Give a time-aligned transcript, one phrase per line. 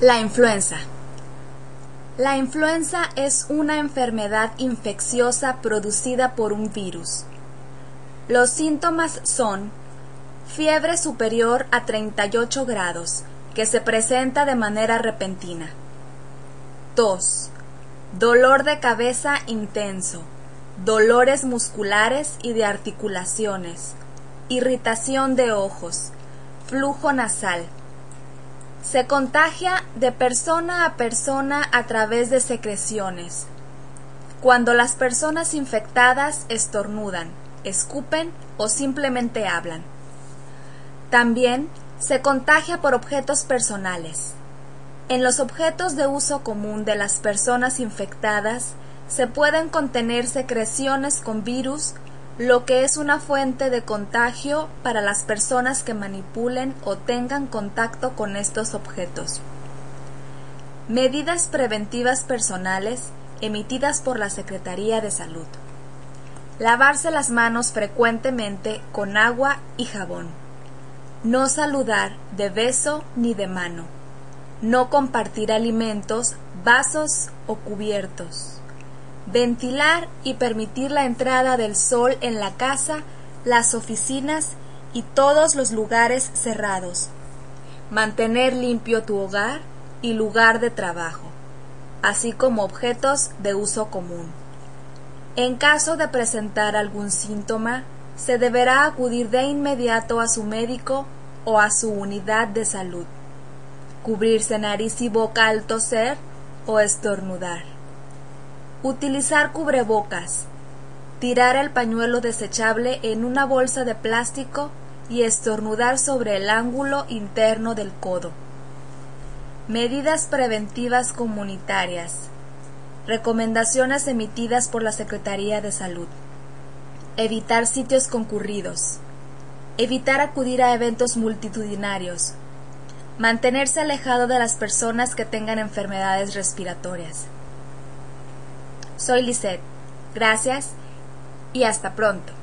[0.00, 0.78] La influenza.
[2.16, 7.24] La influenza es una enfermedad infecciosa producida por un virus.
[8.26, 9.70] Los síntomas son
[10.46, 13.24] fiebre superior a 38 grados,
[13.54, 15.68] que se presenta de manera repentina.
[16.94, 17.50] Tos,
[18.18, 20.22] dolor de cabeza intenso,
[20.82, 23.92] dolores musculares y de articulaciones,
[24.48, 26.12] irritación de ojos,
[26.66, 27.66] flujo nasal,
[28.82, 33.46] se contagia de persona a persona a través de secreciones.
[34.40, 37.28] Cuando las personas infectadas estornudan,
[37.62, 39.82] escupen o simplemente hablan.
[41.10, 41.68] También
[41.98, 44.32] se contagia por objetos personales.
[45.10, 48.74] En los objetos de uso común de las personas infectadas
[49.08, 51.94] se pueden contener secreciones con virus
[52.38, 58.16] lo que es una fuente de contagio para las personas que manipulen o tengan contacto
[58.16, 59.40] con estos objetos.
[60.88, 65.46] Medidas preventivas personales emitidas por la Secretaría de Salud.
[66.58, 70.28] Lavarse las manos frecuentemente con agua y jabón.
[71.24, 73.84] No saludar de beso ni de mano.
[74.62, 76.34] No compartir alimentos,
[76.64, 78.59] vasos o cubiertos
[79.32, 83.02] ventilar y permitir la entrada del sol en la casa,
[83.44, 84.52] las oficinas
[84.92, 87.08] y todos los lugares cerrados.
[87.90, 89.60] Mantener limpio tu hogar
[90.02, 91.26] y lugar de trabajo,
[92.02, 94.26] así como objetos de uso común.
[95.36, 97.84] En caso de presentar algún síntoma,
[98.16, 101.06] se deberá acudir de inmediato a su médico
[101.44, 103.06] o a su unidad de salud.
[104.02, 106.18] Cubrirse nariz y boca al toser
[106.66, 107.79] o estornudar.
[108.82, 110.46] Utilizar cubrebocas.
[111.18, 114.70] Tirar el pañuelo desechable en una bolsa de plástico
[115.10, 118.30] y estornudar sobre el ángulo interno del codo.
[119.68, 122.30] Medidas preventivas comunitarias.
[123.06, 126.08] Recomendaciones emitidas por la Secretaría de Salud.
[127.18, 128.96] Evitar sitios concurridos.
[129.76, 132.32] Evitar acudir a eventos multitudinarios.
[133.18, 137.26] Mantenerse alejado de las personas que tengan enfermedades respiratorias.
[139.00, 139.62] Soy Lisette.
[140.14, 140.72] Gracias
[141.54, 142.34] y hasta pronto.